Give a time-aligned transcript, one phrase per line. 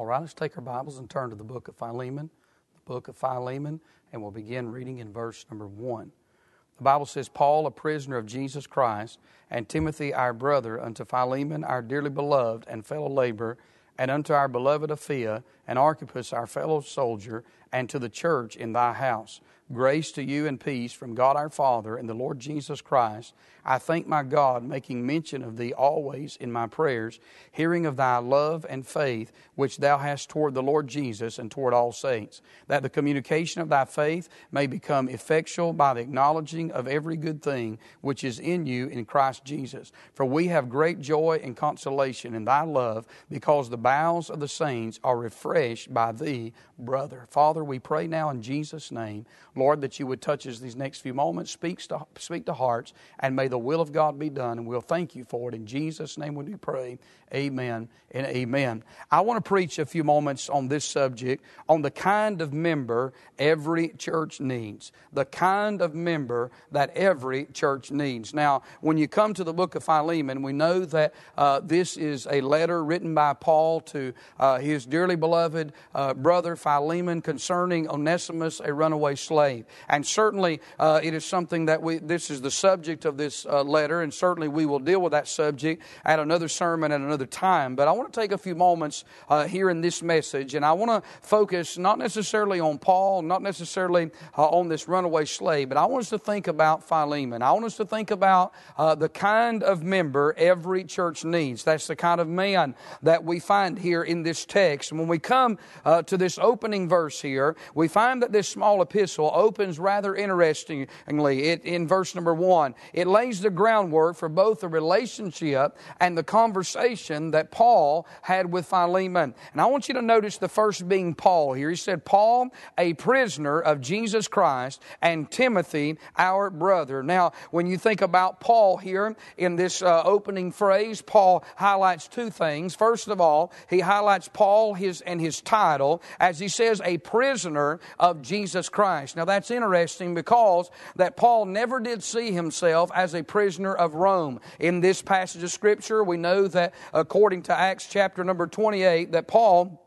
[0.00, 2.30] All right, let's take our Bibles and turn to the book of Philemon,
[2.72, 6.10] the book of Philemon, and we'll begin reading in verse number 1.
[6.78, 9.18] The Bible says, Paul, a prisoner of Jesus Christ,
[9.50, 13.58] and Timothy, our brother, unto Philemon, our dearly beloved and fellow laborer,
[13.98, 18.72] and unto our beloved Apphia, and Archippus, our fellow soldier, and to the church in
[18.72, 19.42] thy house.
[19.70, 23.34] Grace to you and peace from God our Father and the Lord Jesus Christ.
[23.64, 27.20] I thank my God, making mention of thee always in my prayers,
[27.52, 31.74] hearing of thy love and faith which thou hast toward the Lord Jesus and toward
[31.74, 36.88] all saints, that the communication of thy faith may become effectual by the acknowledging of
[36.88, 39.92] every good thing which is in you in Christ Jesus.
[40.14, 44.48] For we have great joy and consolation in thy love, because the bowels of the
[44.48, 47.26] saints are refreshed by thee, brother.
[47.28, 49.26] Father, we pray now in Jesus' name.
[49.54, 52.92] Lord, that you would touch us these next few moments, speak to, speak to hearts,
[53.18, 54.58] and may the will of God be done.
[54.58, 55.54] And we'll thank you for it.
[55.54, 56.98] In Jesus' name we do pray.
[57.32, 58.82] Amen and amen.
[59.10, 63.12] I want to preach a few moments on this subject, on the kind of member
[63.38, 64.90] every church needs.
[65.12, 68.34] The kind of member that every church needs.
[68.34, 72.26] Now, when you come to the book of Philemon, we know that uh, this is
[72.28, 78.60] a letter written by Paul to uh, his dearly beloved uh, brother Philemon concerning Onesimus,
[78.64, 79.66] a runaway slave.
[79.88, 83.62] And certainly uh, it is something that we, this is the subject of this uh,
[83.62, 87.76] letter, and certainly we will deal with that subject at another sermon at another time.
[87.76, 90.72] But I want to take a few moments uh, here in this message, and I
[90.72, 95.78] want to focus not necessarily on Paul, not necessarily uh, on this runaway slave, but
[95.78, 97.42] I want us to think about Philemon.
[97.42, 101.64] I want us to think about uh, the kind of member every church needs.
[101.64, 104.90] That's the kind of man that we find here in this text.
[104.90, 108.82] And when we come uh, to this opening verse here, we find that this small
[108.82, 111.44] epistle opens rather interestingly.
[111.44, 116.24] It, in verse number one, it lays the groundwork for both the relationship and the
[116.24, 119.34] conversation that Paul had with Philemon.
[119.52, 121.70] And I want you to notice the first being Paul here.
[121.70, 127.04] He said, Paul, a prisoner of Jesus Christ, and Timothy, our brother.
[127.04, 132.30] Now, when you think about Paul here in this uh, opening phrase, Paul highlights two
[132.30, 132.74] things.
[132.74, 137.80] First of all, he highlights Paul his and his title as he says, a prisoner
[137.98, 139.16] of Jesus Christ.
[139.16, 144.40] Now that's interesting because that Paul never did see himself as a prisoner of Rome.
[144.58, 149.28] In this passage of scripture, we know that according to Acts chapter number 28, that
[149.28, 149.86] Paul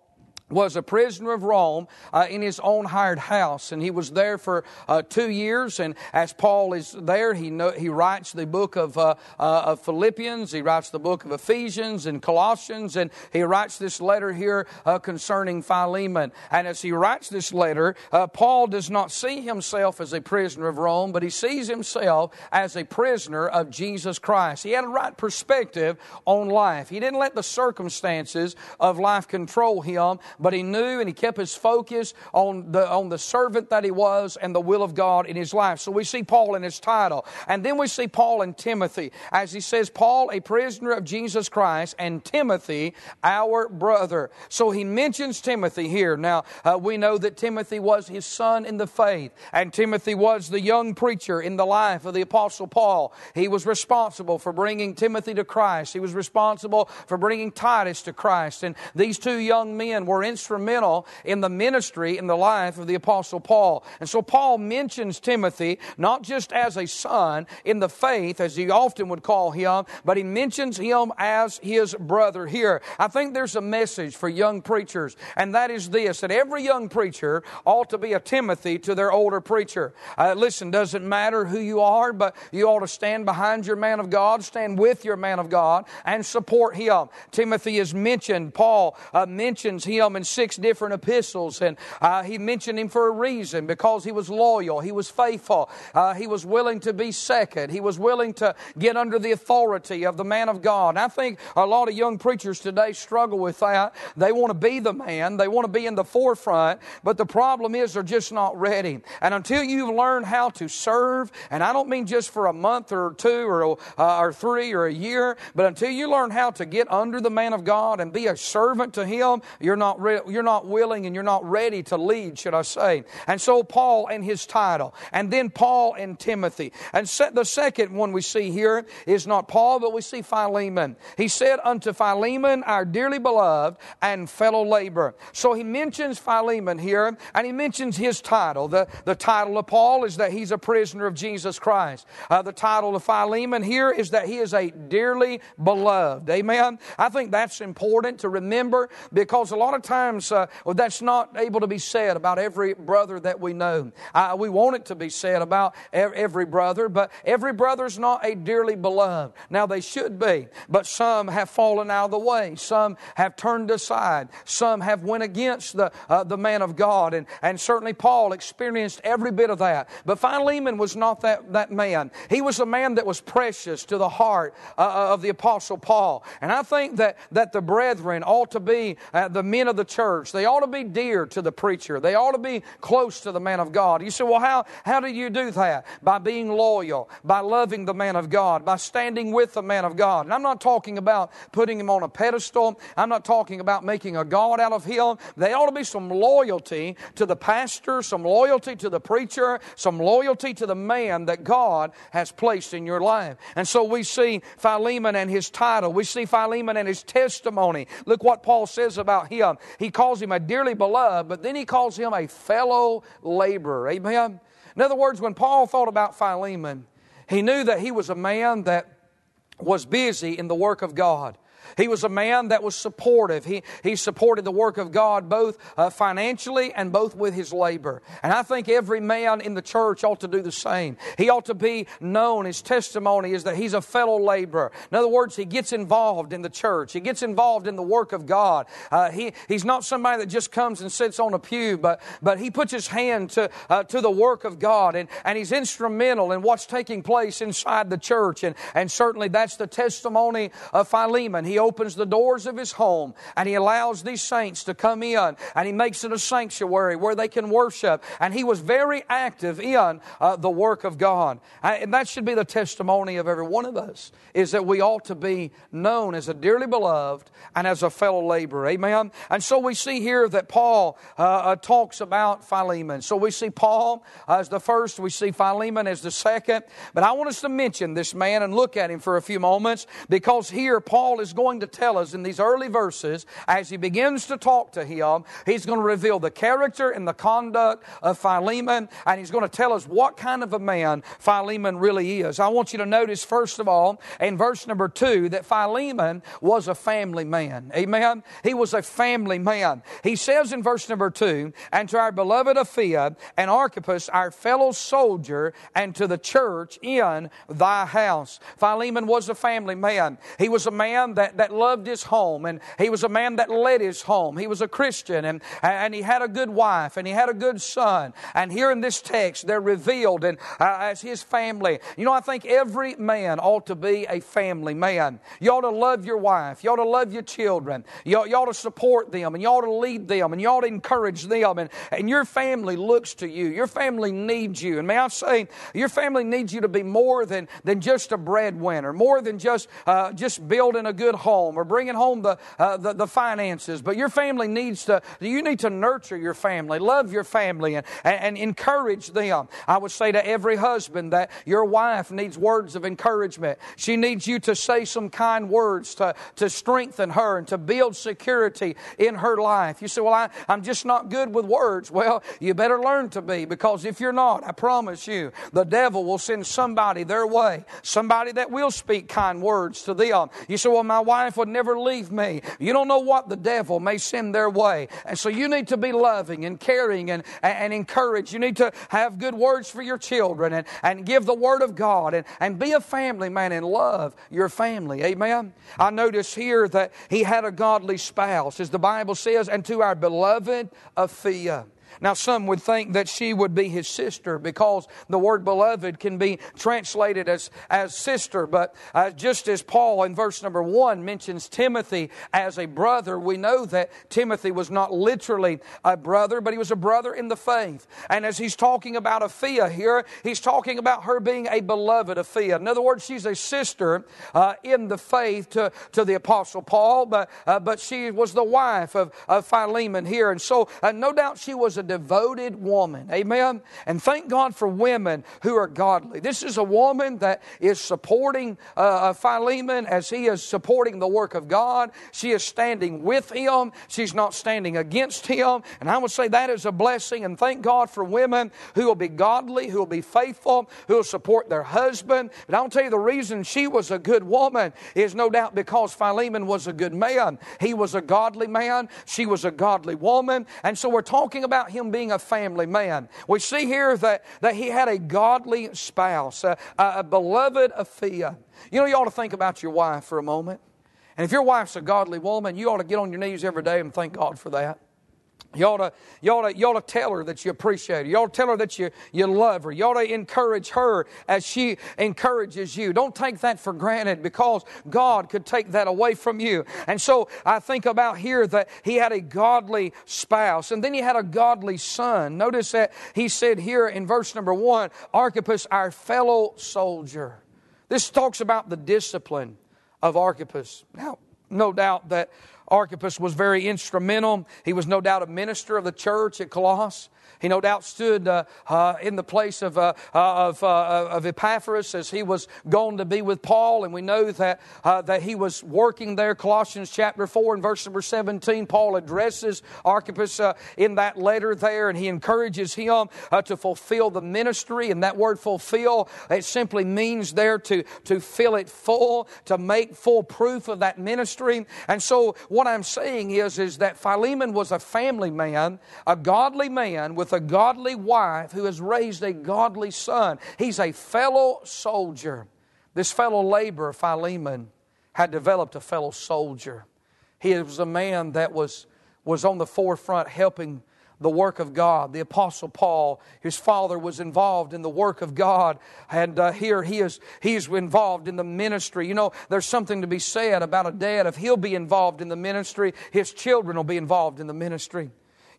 [0.53, 4.37] was a prisoner of Rome uh, in his own hired house, and he was there
[4.37, 5.79] for uh, two years.
[5.79, 9.81] And as Paul is there, he know, he writes the book of, uh, uh, of
[9.81, 14.67] Philippians, he writes the book of Ephesians and Colossians, and he writes this letter here
[14.85, 16.31] uh, concerning Philemon.
[16.51, 20.67] And as he writes this letter, uh, Paul does not see himself as a prisoner
[20.67, 24.63] of Rome, but he sees himself as a prisoner of Jesus Christ.
[24.63, 26.89] He had a right perspective on life.
[26.89, 31.37] He didn't let the circumstances of life control him but he knew and he kept
[31.37, 35.25] his focus on the, on the servant that he was and the will of God
[35.25, 35.79] in his life.
[35.79, 37.25] So we see Paul in his title.
[37.47, 39.11] And then we see Paul and Timothy.
[39.31, 42.93] As he says, Paul, a prisoner of Jesus Christ, and Timothy,
[43.23, 44.29] our brother.
[44.49, 46.17] So he mentions Timothy here.
[46.17, 50.49] Now, uh, we know that Timothy was his son in the faith, and Timothy was
[50.49, 53.13] the young preacher in the life of the Apostle Paul.
[53.33, 55.93] He was responsible for bringing Timothy to Christ.
[55.93, 58.63] He was responsible for bringing Titus to Christ.
[58.63, 62.95] And these two young men were instrumental in the ministry in the life of the
[62.95, 63.85] Apostle Paul.
[63.99, 68.69] And so Paul mentions Timothy not just as a son in the faith, as he
[68.71, 72.81] often would call him, but he mentions him as his brother here.
[72.97, 76.89] I think there's a message for young preachers, and that is this that every young
[76.89, 79.93] preacher ought to be a Timothy to their older preacher.
[80.17, 83.99] Uh, listen, doesn't matter who you are, but you ought to stand behind your man
[83.99, 87.09] of God, stand with your man of God, and support him.
[87.31, 92.37] Timothy is mentioned, Paul uh, mentions him in in six different epistles, and uh, he
[92.37, 96.45] mentioned him for a reason because he was loyal, he was faithful, uh, he was
[96.45, 100.47] willing to be second, he was willing to get under the authority of the man
[100.47, 100.95] of God.
[100.95, 103.93] I think a lot of young preachers today struggle with that.
[104.15, 107.25] They want to be the man, they want to be in the forefront, but the
[107.25, 109.01] problem is they're just not ready.
[109.19, 112.93] And until you've learned how to serve, and I don't mean just for a month
[112.93, 116.65] or two or, uh, or three or a year, but until you learn how to
[116.65, 120.31] get under the man of God and be a servant to him, you're not ready
[120.31, 123.03] you're not willing and you're not ready to lead, should I say.
[123.27, 126.73] And so Paul and his title, and then Paul and Timothy.
[126.91, 130.95] And the second one we see here is not Paul, but we see Philemon.
[131.17, 135.15] He said unto Philemon, our dearly beloved and fellow laborer.
[135.31, 138.67] So he mentions Philemon here, and he mentions his title.
[138.67, 142.05] The, the title of Paul is that he's a prisoner of Jesus Christ.
[142.29, 146.29] Uh, the title of Philemon here is that he is a dearly beloved.
[146.29, 146.79] Amen.
[146.97, 151.01] I think that's important to remember because a lot of times times uh, well, that's
[151.01, 153.91] not able to be said about every brother that we know.
[154.13, 158.35] Uh, we want it to be said about every brother, but every brother's not a
[158.35, 159.33] dearly beloved.
[159.49, 162.55] Now they should be, but some have fallen out of the way.
[162.55, 164.29] Some have turned aside.
[164.45, 167.13] Some have went against the, uh, the man of God.
[167.13, 169.89] And, and certainly Paul experienced every bit of that.
[170.05, 172.09] But Philemon was not that, that man.
[172.29, 175.77] He was a man that was precious to the heart uh, uh of the apostle
[175.77, 176.23] Paul.
[176.41, 179.82] And I think that, that the brethren ought to be uh, the men of the
[179.83, 180.31] church.
[180.31, 181.99] They ought to be dear to the preacher.
[181.99, 184.01] They ought to be close to the man of God.
[184.01, 185.85] You say, well, how, how do you do that?
[186.01, 189.95] By being loyal, by loving the man of God, by standing with the man of
[189.95, 190.25] God.
[190.25, 192.79] And I'm not talking about putting him on a pedestal.
[192.97, 195.17] I'm not talking about making a God out of him.
[195.37, 199.99] They ought to be some loyalty to the pastor, some loyalty to the preacher, some
[199.99, 203.37] loyalty to the man that God has placed in your life.
[203.55, 205.93] And so we see Philemon and his title.
[205.93, 207.87] We see Philemon and his testimony.
[208.05, 209.57] Look what Paul says about him.
[209.79, 213.89] He calls him a dearly beloved, but then he calls him a fellow laborer.
[213.89, 214.39] Amen?
[214.75, 216.85] In other words, when Paul thought about Philemon,
[217.29, 218.99] he knew that he was a man that
[219.59, 221.37] was busy in the work of God.
[221.77, 223.45] He was a man that was supportive.
[223.45, 228.01] He, he supported the work of God both uh, financially and both with his labor.
[228.21, 230.97] And I think every man in the church ought to do the same.
[231.17, 234.71] He ought to be known, his testimony is that he's a fellow laborer.
[234.91, 238.11] In other words, he gets involved in the church, he gets involved in the work
[238.11, 238.67] of God.
[238.91, 242.39] Uh, he, he's not somebody that just comes and sits on a pew, but, but
[242.39, 246.31] he puts his hand to, uh, to the work of God and, and he's instrumental
[246.31, 248.43] in what's taking place inside the church.
[248.43, 251.45] And, and certainly that's the testimony of Philemon.
[251.45, 255.35] He opens the doors of his home and he allows these saints to come in
[255.55, 258.03] and he makes it a sanctuary where they can worship.
[258.19, 261.39] And he was very active in uh, the work of God.
[261.61, 265.05] And that should be the testimony of every one of us is that we ought
[265.05, 268.67] to be known as a dearly beloved and as a fellow laborer.
[268.67, 269.11] Amen.
[269.29, 273.01] And so we see here that Paul uh, uh, talks about Philemon.
[273.01, 276.63] So we see Paul as the first, we see Philemon as the second.
[276.93, 279.39] But I want us to mention this man and look at him for a few
[279.39, 283.69] moments because here Paul is going going to tell us in these early verses, as
[283.69, 287.83] he begins to talk to him, he's going to reveal the character and the conduct
[288.01, 292.21] of Philemon, and he's going to tell us what kind of a man Philemon really
[292.21, 292.39] is.
[292.39, 296.69] I want you to notice, first of all, in verse number two, that Philemon was
[296.69, 297.73] a family man.
[297.75, 298.23] Amen?
[298.41, 299.83] He was a family man.
[300.01, 304.71] He says in verse number two, and to our beloved Apphia and Archippus, our fellow
[304.71, 308.39] soldier, and to the church in thy house.
[308.55, 310.17] Philemon was a family man.
[310.39, 313.49] He was a man that, that loved his home, and he was a man that
[313.49, 314.37] led his home.
[314.37, 317.33] He was a Christian, and, and he had a good wife, and he had a
[317.33, 318.13] good son.
[318.33, 321.79] And here in this text, they're revealed and, uh, as his family.
[321.97, 325.19] You know, I think every man ought to be a family man.
[325.39, 326.63] You ought to love your wife.
[326.63, 327.85] You ought to love your children.
[328.05, 330.47] You ought, you ought to support them, and you ought to lead them, and you
[330.47, 331.57] ought to encourage them.
[331.57, 333.47] And, and your family looks to you.
[333.47, 334.79] Your family needs you.
[334.79, 338.17] And may I say, your family needs you to be more than, than just a
[338.17, 342.77] breadwinner, more than just, uh, just building a good home or bringing home the, uh,
[342.77, 347.11] the, the, finances, but your family needs to, you need to nurture your family, love
[347.11, 349.47] your family, and, and, encourage them.
[349.67, 353.57] I would say to every husband that your wife needs words of encouragement.
[353.75, 357.95] She needs you to say some kind words to, to strengthen her and to build
[357.95, 359.81] security in her life.
[359.81, 361.91] You say, Well, I, I'm just not good with words.
[362.03, 366.03] Well, you better learn to be because if you're not, I promise you, the devil
[366.03, 370.29] will send somebody their way, somebody that will speak kind words to them.
[370.49, 372.41] You say, Well, my wife wife would never leave me.
[372.57, 374.87] You don't know what the devil may send their way.
[375.05, 378.33] And so you need to be loving and caring and, and encourage.
[378.33, 381.75] You need to have good words for your children and, and give the word of
[381.75, 385.03] God and, and be a family man and love your family.
[385.03, 385.53] Amen.
[385.77, 389.83] I notice here that he had a godly spouse, as the Bible says, and to
[389.83, 391.65] our beloved Apphia.
[392.01, 396.17] Now, some would think that she would be his sister because the word beloved can
[396.17, 398.47] be translated as, as sister.
[398.47, 403.37] But uh, just as Paul in verse number one mentions Timothy as a brother, we
[403.37, 407.35] know that Timothy was not literally a brother, but he was a brother in the
[407.35, 407.87] faith.
[408.09, 412.59] And as he's talking about Apphia here, he's talking about her being a beloved Apphia.
[412.59, 417.05] In other words, she's a sister uh, in the faith to, to the Apostle Paul,
[417.05, 420.31] but, uh, but she was the wife of, of Philemon here.
[420.31, 423.09] And so, uh, no doubt she was a devoted woman.
[423.11, 423.61] Amen.
[423.85, 426.19] And thank God for women who are godly.
[426.19, 431.07] This is a woman that is supporting uh, uh, Philemon as he is supporting the
[431.07, 431.91] work of God.
[432.11, 433.71] She is standing with him.
[433.87, 435.63] She's not standing against him.
[435.79, 437.25] And I would say that is a blessing.
[437.25, 441.03] And thank God for women who will be godly, who will be faithful, who will
[441.03, 442.29] support their husband.
[442.47, 445.93] But I'll tell you the reason she was a good woman is no doubt because
[445.93, 447.39] Philemon was a good man.
[447.59, 448.89] He was a godly man.
[449.05, 450.45] She was a godly woman.
[450.63, 453.09] And so we're talking about him being a family man.
[453.27, 458.37] We see here that, that he had a godly spouse, a, a beloved Apphia.
[458.71, 460.61] You know, you ought to think about your wife for a moment.
[461.17, 463.63] And if your wife's a godly woman, you ought to get on your knees every
[463.63, 464.79] day and thank God for that.
[465.55, 468.09] You ought, to, you, ought to, you ought to tell her that you appreciate her.
[468.09, 469.71] You ought to tell her that you, you love her.
[469.71, 472.93] You ought to encourage her as she encourages you.
[472.93, 476.65] Don't take that for granted because God could take that away from you.
[476.87, 481.01] And so I think about here that he had a godly spouse and then he
[481.01, 482.37] had a godly son.
[482.37, 487.43] Notice that he said here in verse number one Archippus, our fellow soldier.
[487.89, 489.57] This talks about the discipline
[490.01, 490.83] of Archippus.
[490.95, 491.19] Now,
[491.49, 492.31] no doubt that
[492.73, 494.47] Archippus was very instrumental.
[494.65, 497.09] He was no doubt a minister of the church at Colossus.
[497.39, 501.25] He no doubt stood uh, uh, in the place of, uh, uh of, uh, of,
[501.25, 505.23] Epaphras as he was going to be with Paul, and we know that, uh, that
[505.23, 506.35] he was working there.
[506.35, 510.39] Colossians chapter 4 and verse number 17, Paul addresses Archippus
[510.77, 513.09] in that letter there, and he encourages him
[513.43, 514.89] to fulfill the ministry.
[514.89, 519.95] And that word fulfill, it simply means there to, to fill it full, to make
[519.95, 521.65] full proof of that ministry.
[521.89, 526.69] And so, what I'm saying is, is that Philemon was a family man, a godly
[526.69, 530.39] man with a godly wife who has raised a godly son.
[530.57, 532.47] He's a fellow soldier.
[532.93, 534.69] This fellow laborer, Philemon,
[535.13, 536.85] had developed a fellow soldier.
[537.39, 538.87] He was a man that was,
[539.25, 540.81] was on the forefront helping
[541.23, 542.13] the work of God.
[542.13, 545.79] The Apostle Paul, his father was involved in the work of God,
[546.11, 549.07] and uh, here he is, he's involved in the ministry.
[549.07, 551.25] You know, there's something to be said about a dad.
[551.25, 555.09] If he'll be involved in the ministry, his children will be involved in the ministry.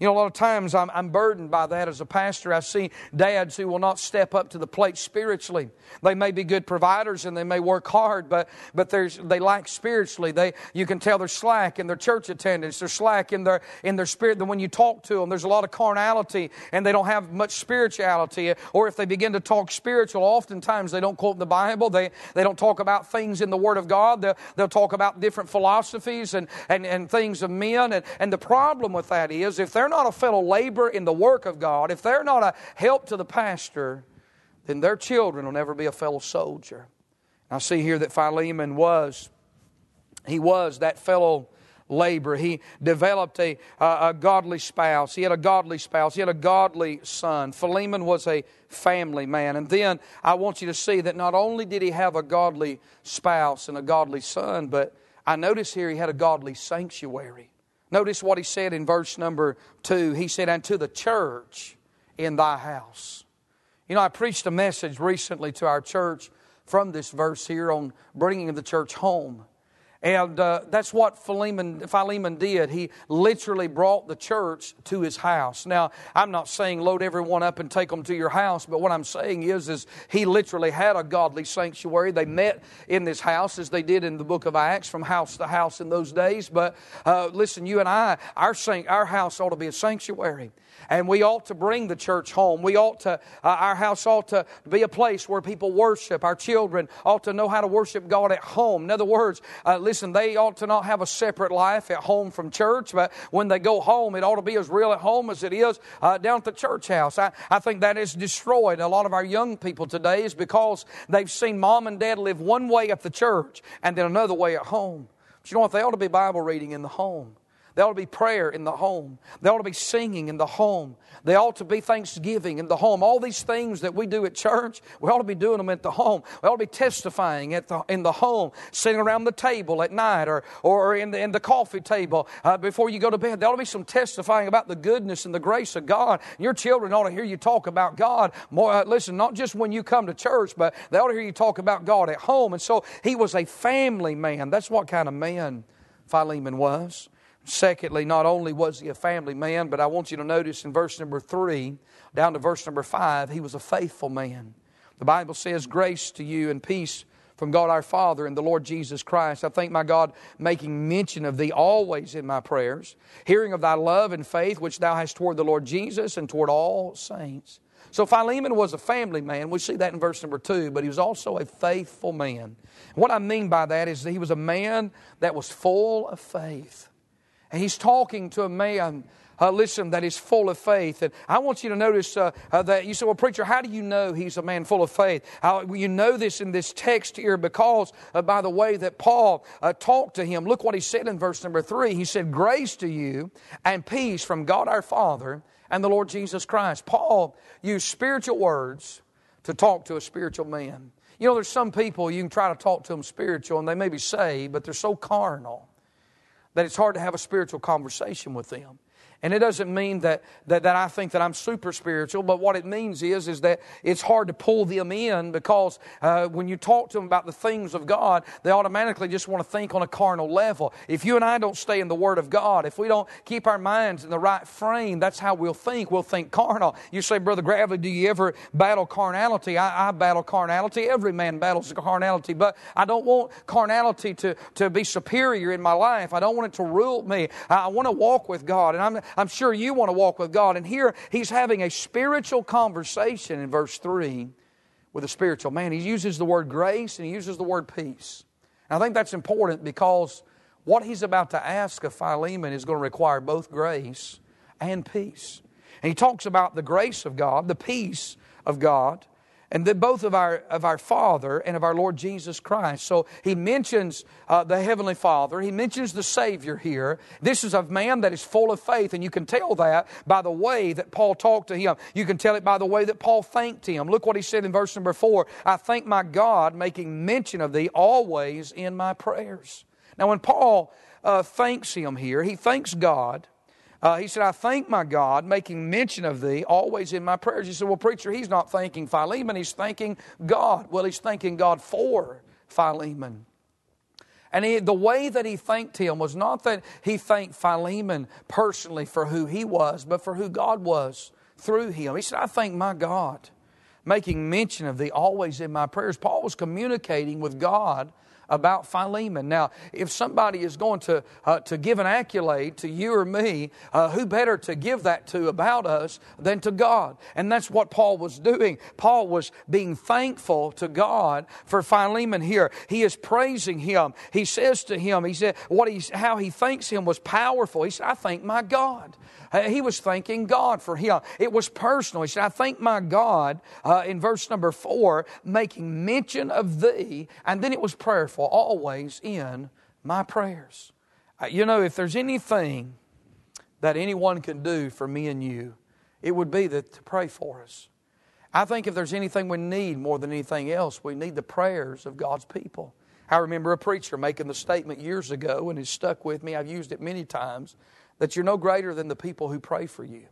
[0.00, 2.52] You know, a lot of times I'm, I'm burdened by that as a pastor.
[2.52, 5.70] I see dads who will not step up to the plate spiritually.
[6.02, 10.32] They may be good providers and they may work hard, but, but they lack spiritually.
[10.32, 12.78] They, you can tell they're slack in their church attendance.
[12.78, 14.44] They're slack in their, in their spirit.
[14.44, 17.52] When you talk to them, there's a lot of carnality and they don't have much
[17.52, 18.52] spirituality.
[18.72, 21.90] Or if they begin to talk spiritual, oftentimes they don't quote the Bible.
[21.90, 24.22] They, they don't talk about things in the Word of God.
[24.22, 27.92] They'll, they'll talk about different philosophies and, and, and things of men.
[27.92, 31.04] And, and the problem with that is if they're they're not a fellow laborer in
[31.04, 34.02] the work of God, if they're not a help to the pastor,
[34.64, 36.86] then their children will never be a fellow soldier.
[37.50, 39.28] I see here that Philemon was,
[40.26, 41.48] he was that fellow
[41.90, 42.36] laborer.
[42.36, 45.14] He developed a, a godly spouse.
[45.14, 46.14] He had a godly spouse.
[46.14, 47.52] He had a godly son.
[47.52, 49.54] Philemon was a family man.
[49.54, 52.80] And then I want you to see that not only did he have a godly
[53.02, 57.50] spouse and a godly son, but I notice here he had a godly sanctuary.
[57.94, 60.14] Notice what he said in verse number two.
[60.14, 61.76] He said, And to the church
[62.18, 63.22] in thy house.
[63.88, 66.28] You know, I preached a message recently to our church
[66.66, 69.44] from this verse here on bringing the church home.
[70.04, 72.68] And uh, that's what Philemon, Philemon did.
[72.68, 75.64] He literally brought the church to his house.
[75.64, 78.92] Now, I'm not saying load everyone up and take them to your house, but what
[78.92, 82.12] I'm saying is, is he literally had a godly sanctuary.
[82.12, 85.38] They met in this house as they did in the book of Acts from house
[85.38, 86.50] to house in those days.
[86.50, 88.54] But uh, listen, you and I, our,
[88.88, 90.52] our house ought to be a sanctuary
[90.88, 92.62] and we ought to bring the church home.
[92.62, 96.24] We ought to, uh, our house ought to be a place where people worship.
[96.24, 98.84] Our children ought to know how to worship God at home.
[98.84, 102.32] In other words, uh, listen, they ought to not have a separate life at home
[102.32, 105.30] from church, but when they go home, it ought to be as real at home
[105.30, 107.16] as it is uh, down at the church house.
[107.16, 110.84] I, I think that has destroyed a lot of our young people today is because
[111.08, 114.56] they've seen mom and dad live one way at the church and then another way
[114.56, 115.06] at home.
[115.42, 115.70] But you know what?
[115.70, 117.36] They ought to be Bible reading in the home.
[117.74, 119.18] There ought to be prayer in the home.
[119.40, 120.96] There ought to be singing in the home.
[121.24, 123.02] There ought to be thanksgiving in the home.
[123.02, 125.82] All these things that we do at church, we ought to be doing them at
[125.82, 126.22] the home.
[126.42, 129.90] We ought to be testifying at the, in the home, sitting around the table at
[129.90, 133.40] night or, or in, the, in the coffee table uh, before you go to bed.
[133.40, 136.20] There ought to be some testifying about the goodness and the grace of God.
[136.38, 138.32] Your children ought to hear you talk about God.
[138.50, 141.22] More, uh, listen, not just when you come to church, but they ought to hear
[141.22, 142.52] you talk about God at home.
[142.52, 144.50] And so he was a family man.
[144.50, 145.64] That's what kind of man
[146.06, 147.08] Philemon was.
[147.44, 150.72] Secondly, not only was he a family man, but I want you to notice in
[150.72, 151.76] verse number three
[152.14, 154.54] down to verse number five, he was a faithful man.
[154.98, 157.04] The Bible says, Grace to you and peace
[157.36, 159.44] from God our Father and the Lord Jesus Christ.
[159.44, 162.96] I thank my God making mention of thee always in my prayers,
[163.26, 166.48] hearing of thy love and faith which thou hast toward the Lord Jesus and toward
[166.48, 167.60] all saints.
[167.90, 169.50] So Philemon was a family man.
[169.50, 172.56] We see that in verse number two, but he was also a faithful man.
[172.94, 176.18] What I mean by that is that he was a man that was full of
[176.18, 176.88] faith.
[177.54, 179.04] And he's talking to a man
[179.40, 181.02] uh, listen, that is full of faith.
[181.02, 183.70] And I want you to notice uh, uh, that you say, well, preacher, how do
[183.70, 185.24] you know he's a man full of faith?
[185.40, 189.44] How, you know this in this text here because uh, by the way that Paul
[189.62, 190.44] uh, talked to him.
[190.44, 191.94] Look what he said in verse number three.
[191.94, 193.30] He said, Grace to you
[193.64, 196.86] and peace from God our Father and the Lord Jesus Christ.
[196.86, 199.00] Paul used spiritual words
[199.44, 200.90] to talk to a spiritual man.
[201.20, 203.76] You know, there's some people you can try to talk to them spiritual and they
[203.76, 205.68] may be saved, but they're so carnal
[206.54, 208.78] that it's hard to have a spiritual conversation with them.
[209.24, 212.56] And it doesn't mean that, that, that I think that I'm super spiritual, but what
[212.56, 216.58] it means is, is that it's hard to pull them in because uh, when you
[216.58, 219.80] talk to them about the things of God, they automatically just want to think on
[219.80, 220.74] a carnal level.
[220.88, 223.46] If you and I don't stay in the Word of God, if we don't keep
[223.46, 225.90] our minds in the right frame, that's how we'll think.
[225.90, 226.76] We'll think carnal.
[226.92, 229.56] You say, Brother Gravely, do you ever battle carnality?
[229.56, 230.82] I, I battle carnality.
[230.82, 235.72] Every man battles carnality, but I don't want carnality to, to be superior in my
[235.72, 236.12] life.
[236.12, 237.28] I don't want it to rule me.
[237.48, 238.74] I want to walk with God.
[238.74, 240.56] And I'm, I'm sure you want to walk with God.
[240.56, 244.28] And here he's having a spiritual conversation in verse 3
[244.92, 245.72] with a spiritual man.
[245.72, 248.24] He uses the word grace and he uses the word peace.
[248.70, 250.22] And I think that's important because
[250.64, 254.20] what he's about to ask of Philemon is going to require both grace
[254.60, 255.42] and peace.
[255.82, 258.16] And he talks about the grace of God, the peace
[258.46, 259.06] of God,
[259.54, 262.84] and both of our of our Father and of our Lord Jesus Christ.
[262.84, 265.40] So he mentions uh, the Heavenly Father.
[265.40, 266.98] He mentions the Savior here.
[267.22, 270.22] This is a man that is full of faith, and you can tell that by
[270.22, 271.76] the way that Paul talked to him.
[271.94, 273.88] You can tell it by the way that Paul thanked him.
[273.88, 277.52] Look what he said in verse number four: "I thank my God, making mention of
[277.52, 279.64] thee always in my prayers."
[279.96, 283.28] Now, when Paul uh, thanks him here, he thanks God
[283.84, 287.46] uh, he said, I thank my God, making mention of thee always in my prayers.
[287.46, 290.68] He said, Well, preacher, he's not thanking Philemon, he's thanking God.
[290.70, 293.26] Well, he's thanking God for Philemon.
[294.32, 298.86] And he, the way that he thanked him was not that he thanked Philemon personally
[298.86, 301.94] for who he was, but for who God was through him.
[301.94, 303.28] He said, I thank my God,
[303.84, 305.98] making mention of thee always in my prayers.
[305.98, 307.92] Paul was communicating with God
[308.28, 309.28] about Philemon.
[309.28, 313.50] Now, if somebody is going to, uh, to give an accolade to you or me,
[313.72, 316.96] uh, who better to give that to about us than to God?
[317.14, 318.58] And that's what Paul was doing.
[318.76, 322.50] Paul was being thankful to God for Philemon here.
[322.68, 323.94] He is praising him.
[324.12, 327.62] He says to him, he said, what he, how he thanks him was powerful.
[327.62, 328.96] He said, I thank my God.
[329.32, 331.00] Uh, he was thanking God for him.
[331.18, 332.02] It was personal.
[332.02, 337.08] He said, I thank my God uh, in verse number four, making mention of thee,
[337.26, 339.50] and then it was prayerful, always in
[339.82, 340.72] my prayers.
[341.28, 342.74] You know, if there's anything
[343.60, 345.54] that anyone can do for me and you,
[346.02, 347.68] it would be that to pray for us.
[348.32, 351.86] I think if there's anything we need more than anything else, we need the prayers
[351.86, 352.74] of God's people.
[353.08, 356.34] I remember a preacher making the statement years ago, and it stuck with me.
[356.34, 357.56] I've used it many times
[357.98, 360.06] that you're no greater than the people who pray for you.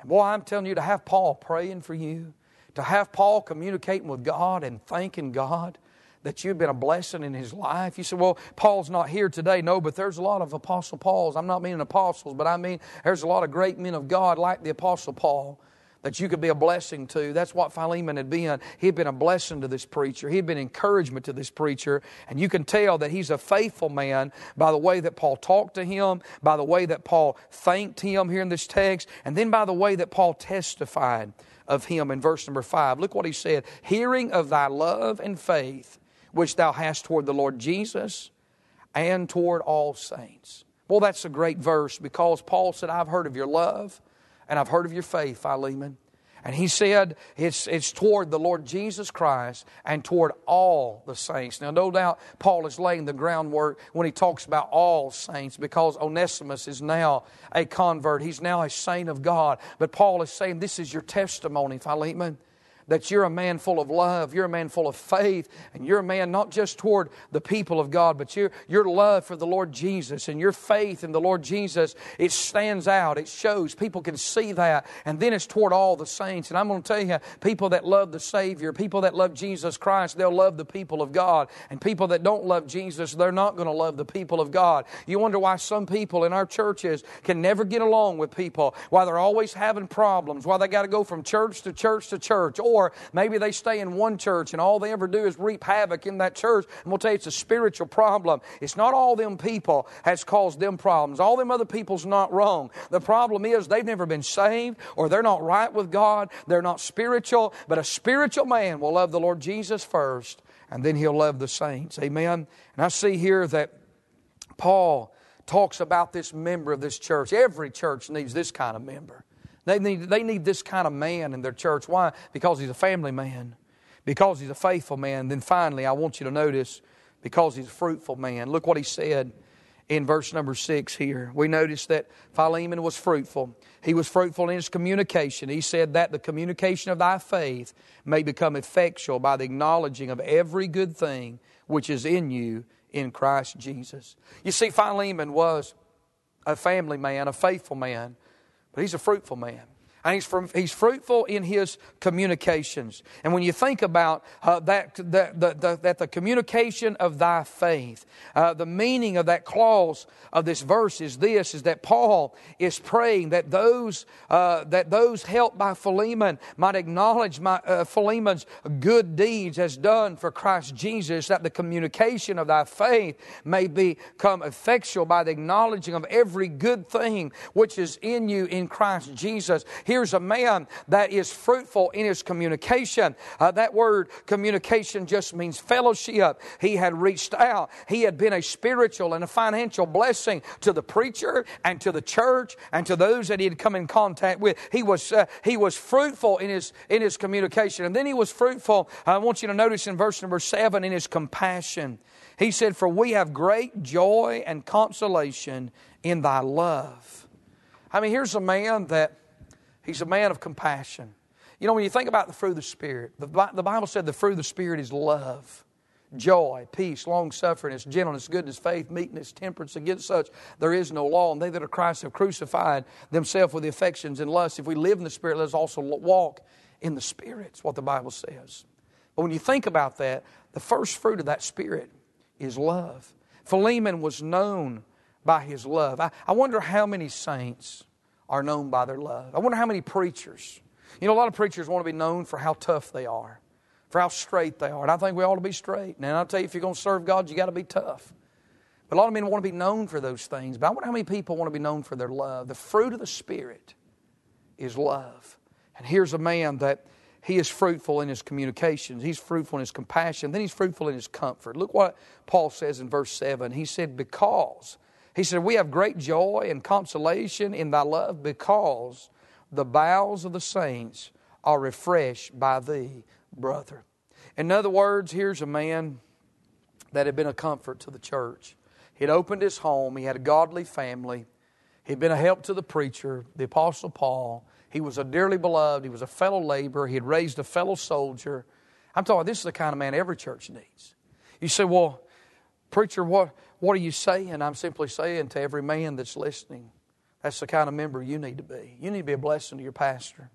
[0.00, 2.32] And boy, I'm telling you, to have Paul praying for you,
[2.74, 5.78] to have Paul communicating with God and thanking God
[6.22, 7.98] that you've been a blessing in his life.
[7.98, 9.62] You say, well, Paul's not here today.
[9.62, 11.36] No, but there's a lot of Apostle Pauls.
[11.36, 14.38] I'm not meaning apostles, but I mean there's a lot of great men of God
[14.38, 15.60] like the Apostle Paul
[16.02, 17.32] that you could be a blessing to.
[17.32, 18.60] That's what Philemon had been.
[18.78, 20.28] He'd been a blessing to this preacher.
[20.28, 22.02] He'd been encouragement to this preacher.
[22.28, 25.74] And you can tell that he's a faithful man by the way that Paul talked
[25.74, 29.50] to him, by the way that Paul thanked him here in this text, and then
[29.50, 31.32] by the way that Paul testified
[31.68, 32.98] of him in verse number five.
[32.98, 35.98] Look what he said Hearing of thy love and faith,
[36.32, 38.30] which thou hast toward the Lord Jesus
[38.94, 40.64] and toward all saints.
[40.88, 44.00] Well, that's a great verse because Paul said, I've heard of your love
[44.48, 45.96] and I've heard of your faith, Philemon.
[46.44, 51.60] And he said it's, it's toward the Lord Jesus Christ and toward all the saints.
[51.60, 55.96] Now, no doubt Paul is laying the groundwork when he talks about all saints because
[55.96, 58.22] Onesimus is now a convert.
[58.22, 59.58] He's now a saint of God.
[59.78, 62.38] But Paul is saying, This is your testimony, Philemon
[62.88, 66.00] that you're a man full of love, you're a man full of faith, and you're
[66.00, 69.46] a man not just toward the people of God, but your, your love for the
[69.46, 73.74] Lord Jesus and your faith in the Lord Jesus, it stands out, it shows.
[73.74, 76.50] People can see that, and then it's toward all the saints.
[76.50, 79.76] And I'm going to tell you, people that love the Savior, people that love Jesus
[79.76, 81.48] Christ, they'll love the people of God.
[81.70, 84.84] And people that don't love Jesus, they're not going to love the people of God.
[85.06, 89.04] You wonder why some people in our churches can never get along with people, why
[89.04, 92.58] they're always having problems, why they got to go from church to church to church
[92.72, 96.06] Or maybe they stay in one church and all they ever do is reap havoc
[96.06, 96.66] in that church.
[96.82, 98.40] And we'll tell you it's a spiritual problem.
[98.60, 101.20] It's not all them people has caused them problems.
[101.20, 102.70] All them other people's not wrong.
[102.90, 106.30] The problem is they've never been saved or they're not right with God.
[106.46, 107.54] They're not spiritual.
[107.68, 111.48] But a spiritual man will love the Lord Jesus first and then he'll love the
[111.48, 111.98] saints.
[111.98, 112.46] Amen.
[112.76, 113.74] And I see here that
[114.56, 117.32] Paul talks about this member of this church.
[117.32, 119.24] Every church needs this kind of member.
[119.64, 121.88] They need, they need this kind of man in their church.
[121.88, 122.12] Why?
[122.32, 123.56] Because he's a family man,
[124.04, 125.28] because he's a faithful man.
[125.28, 126.80] Then finally, I want you to notice
[127.22, 128.50] because he's a fruitful man.
[128.50, 129.32] Look what he said
[129.88, 131.30] in verse number six here.
[131.34, 133.56] We notice that Philemon was fruitful.
[133.82, 135.48] He was fruitful in his communication.
[135.48, 140.18] He said that the communication of thy faith may become effectual by the acknowledging of
[140.20, 144.16] every good thing which is in you in Christ Jesus.
[144.44, 145.74] You see, Philemon was
[146.46, 148.16] a family man, a faithful man,
[148.72, 149.62] but he's a fruitful man.
[150.04, 153.02] And he's, from, he's fruitful in his communications.
[153.22, 157.44] And when you think about uh, that, that, the, the, that the communication of thy
[157.44, 162.34] faith, uh, the meaning of that clause of this verse is this, is that Paul
[162.58, 168.46] is praying that those, uh, that those helped by Philemon might acknowledge my, uh, Philemon's
[168.80, 174.42] good deeds as done for Christ Jesus, that the communication of thy faith may become
[174.42, 179.64] effectual by the acknowledging of every good thing which is in you in Christ Jesus.
[179.92, 183.14] Here's a man that is fruitful in his communication.
[183.38, 186.40] Uh, that word communication just means fellowship.
[186.62, 187.70] He had reached out.
[187.86, 192.00] He had been a spiritual and a financial blessing to the preacher and to the
[192.00, 194.56] church and to those that he had come in contact with.
[194.72, 197.84] He was, uh, he was fruitful in his, in his communication.
[197.84, 200.92] And then he was fruitful, I want you to notice in verse number seven, in
[200.92, 201.98] his compassion.
[202.38, 205.70] He said, For we have great joy and consolation
[206.02, 207.28] in thy love.
[207.92, 209.18] I mean, here's a man that
[209.84, 211.14] He's a man of compassion.
[211.58, 214.06] You know, when you think about the fruit of the Spirit, the, the Bible said
[214.06, 215.64] the fruit of the Spirit is love,
[216.16, 219.76] joy, peace, long suffering, gentleness, goodness, faith, meekness, temperance.
[219.76, 221.32] Against such there is no law.
[221.32, 224.58] And they that are Christ have crucified themselves with the affections and lusts.
[224.58, 226.40] If we live in the Spirit, let us also walk
[226.80, 227.48] in the Spirit.
[227.50, 228.64] It's what the Bible says.
[229.14, 231.90] But when you think about that, the first fruit of that Spirit
[232.38, 233.12] is love.
[233.44, 234.84] Philemon was known
[235.24, 236.00] by his love.
[236.00, 237.84] I, I wonder how many saints
[238.32, 239.34] are known by their love.
[239.34, 240.60] I wonder how many preachers.
[241.00, 243.40] You know, a lot of preachers want to be known for how tough they are,
[243.90, 244.82] for how straight they are.
[244.82, 245.96] And I think we ought to be straight.
[245.98, 248.10] And I'll tell you, if you're going to serve God, you got to be tough.
[248.88, 250.56] But a lot of men want to be known for those things.
[250.56, 252.48] But I wonder how many people want to be known for their love.
[252.48, 253.74] The fruit of the Spirit
[254.56, 255.36] is love.
[255.76, 256.86] And here's a man that
[257.22, 259.02] he is fruitful in his communications.
[259.02, 260.32] He's fruitful in his compassion.
[260.32, 261.56] Then he's fruitful in his comfort.
[261.56, 263.52] Look what Paul says in verse 7.
[263.52, 264.78] He said, Because
[265.14, 269.10] he said, We have great joy and consolation in thy love because
[269.50, 271.10] the bowels of the saints
[271.44, 273.04] are refreshed by thee,
[273.36, 273.84] brother.
[274.36, 275.98] In other words, here's a man
[276.92, 278.56] that had been a comfort to the church.
[278.94, 281.26] He'd opened his home, he had a godly family,
[281.84, 284.46] he'd been a help to the preacher, the Apostle Paul.
[284.70, 287.74] He was a dearly beloved, he was a fellow laborer, he had raised a fellow
[287.74, 288.46] soldier.
[288.94, 290.94] I'm talking, this is the kind of man every church needs.
[291.40, 292.00] You say, well,
[292.70, 294.42] preacher, what, what are you saying?
[294.42, 296.72] I'm simply saying to every man that's listening,
[297.22, 298.76] that's the kind of member you need to be.
[298.80, 300.30] You need to be a blessing to your pastor.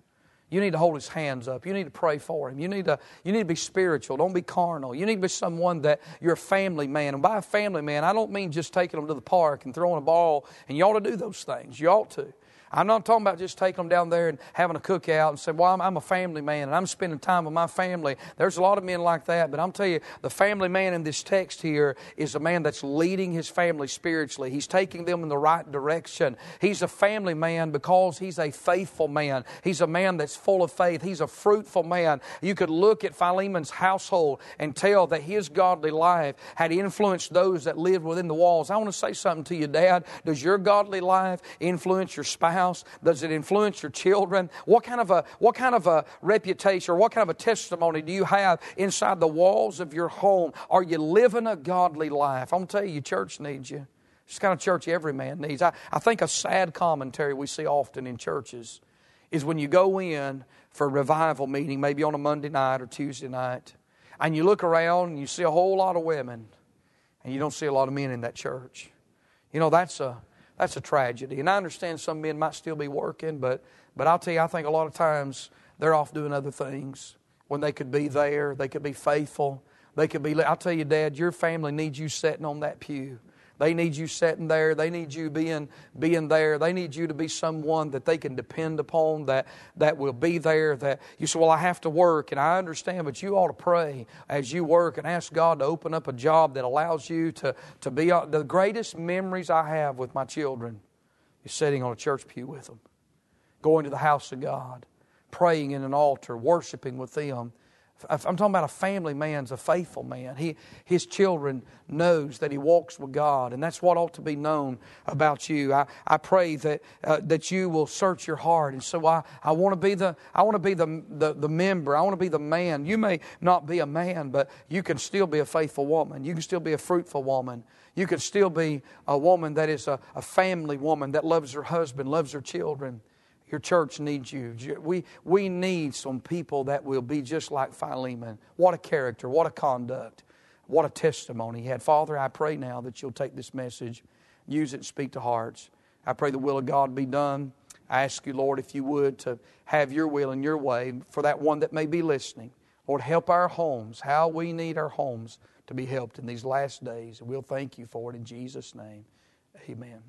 [0.48, 1.66] You need to hold his hands up.
[1.66, 2.58] You need to pray for him.
[2.58, 4.16] You need to, you need to be spiritual.
[4.16, 4.94] Don't be carnal.
[4.94, 7.12] You need to be someone that you're a family man.
[7.12, 9.74] And by a family man, I don't mean just taking them to the park and
[9.74, 10.46] throwing a ball.
[10.66, 11.78] And you ought to do those things.
[11.78, 12.32] You ought to.
[12.70, 15.56] I'm not talking about just taking them down there and having a cookout and saying,
[15.56, 18.16] well, I'm, I'm, a family man and I'm spending time with my family.
[18.36, 21.02] There's a lot of men like that, but I'm telling you, the family man in
[21.02, 24.50] this text here is a man that's leading his family spiritually.
[24.50, 26.36] He's taking them in the right direction.
[26.60, 29.44] He's a family man because he's a faithful man.
[29.64, 31.02] He's a man that's full of faith.
[31.02, 32.20] He's a fruitful man.
[32.42, 37.64] You could look at Philemon's household and tell that his godly life had influenced those
[37.64, 38.70] that lived within the walls.
[38.70, 40.04] I want to say something to you, Dad.
[40.26, 42.57] Does your godly life influence your spouse?
[42.58, 42.84] House?
[43.02, 44.50] Does it influence your children?
[44.66, 48.02] What kind of a, what kind of a reputation or what kind of a testimony
[48.02, 50.52] do you have inside the walls of your home?
[50.70, 52.52] Are you living a godly life?
[52.52, 53.86] I'm to tell you, church needs you.
[54.26, 55.62] It's kind of church every man needs.
[55.62, 58.82] I, I think a sad commentary we see often in churches
[59.30, 62.86] is when you go in for a revival meeting, maybe on a Monday night or
[62.86, 63.74] Tuesday night,
[64.20, 66.48] and you look around and you see a whole lot of women,
[67.24, 68.90] and you don't see a lot of men in that church.
[69.52, 70.18] You know, that's a,
[70.58, 71.40] that's a tragedy.
[71.40, 73.62] And I understand some men might still be working, but,
[73.96, 77.16] but I'll tell you, I think a lot of times they're off doing other things
[77.48, 79.62] when they could be there, they could be faithful.
[79.96, 83.18] They could be, I'll tell you, Dad, your family needs you sitting on that pew.
[83.58, 84.74] They need you sitting there.
[84.74, 85.68] They need you being,
[85.98, 86.58] being there.
[86.58, 90.38] They need you to be someone that they can depend upon, that, that will be
[90.38, 90.76] there.
[90.76, 93.52] That you say, Well, I have to work, and I understand, but you ought to
[93.52, 97.32] pray as you work and ask God to open up a job that allows you
[97.32, 98.06] to, to be.
[98.06, 100.80] The greatest memories I have with my children
[101.44, 102.78] is sitting on a church pew with them,
[103.60, 104.86] going to the house of God,
[105.32, 107.52] praying in an altar, worshiping with them
[108.08, 110.36] I'm talking about a family man's a faithful man.
[110.36, 114.36] He, his children knows that he walks with God, and that's what ought to be
[114.36, 115.72] known about you.
[115.72, 118.74] I, I pray that, uh, that you will search your heart.
[118.74, 121.48] And so I, I want to be, the, I want to be the, the, the
[121.48, 121.96] member.
[121.96, 122.86] I want to be the man.
[122.86, 126.24] You may not be a man, but you can still be a faithful woman.
[126.24, 127.64] You can still be a fruitful woman.
[127.94, 131.64] You can still be a woman that is a, a family woman that loves her
[131.64, 133.00] husband, loves her children.
[133.50, 134.54] Your church needs you.
[134.80, 138.38] We, we need some people that will be just like Philemon.
[138.56, 140.24] What a character, what a conduct,
[140.66, 141.82] what a testimony he had.
[141.82, 144.02] Father, I pray now that you'll take this message,
[144.46, 145.70] use it, speak to hearts.
[146.06, 147.52] I pray the will of God be done.
[147.90, 151.22] I ask you, Lord, if you would, to have your will and your way for
[151.22, 152.50] that one that may be listening.
[152.86, 156.84] Lord, help our homes, how we need our homes to be helped in these last
[156.84, 157.20] days.
[157.20, 159.04] We'll thank you for it in Jesus' name.
[159.68, 160.02] Amen.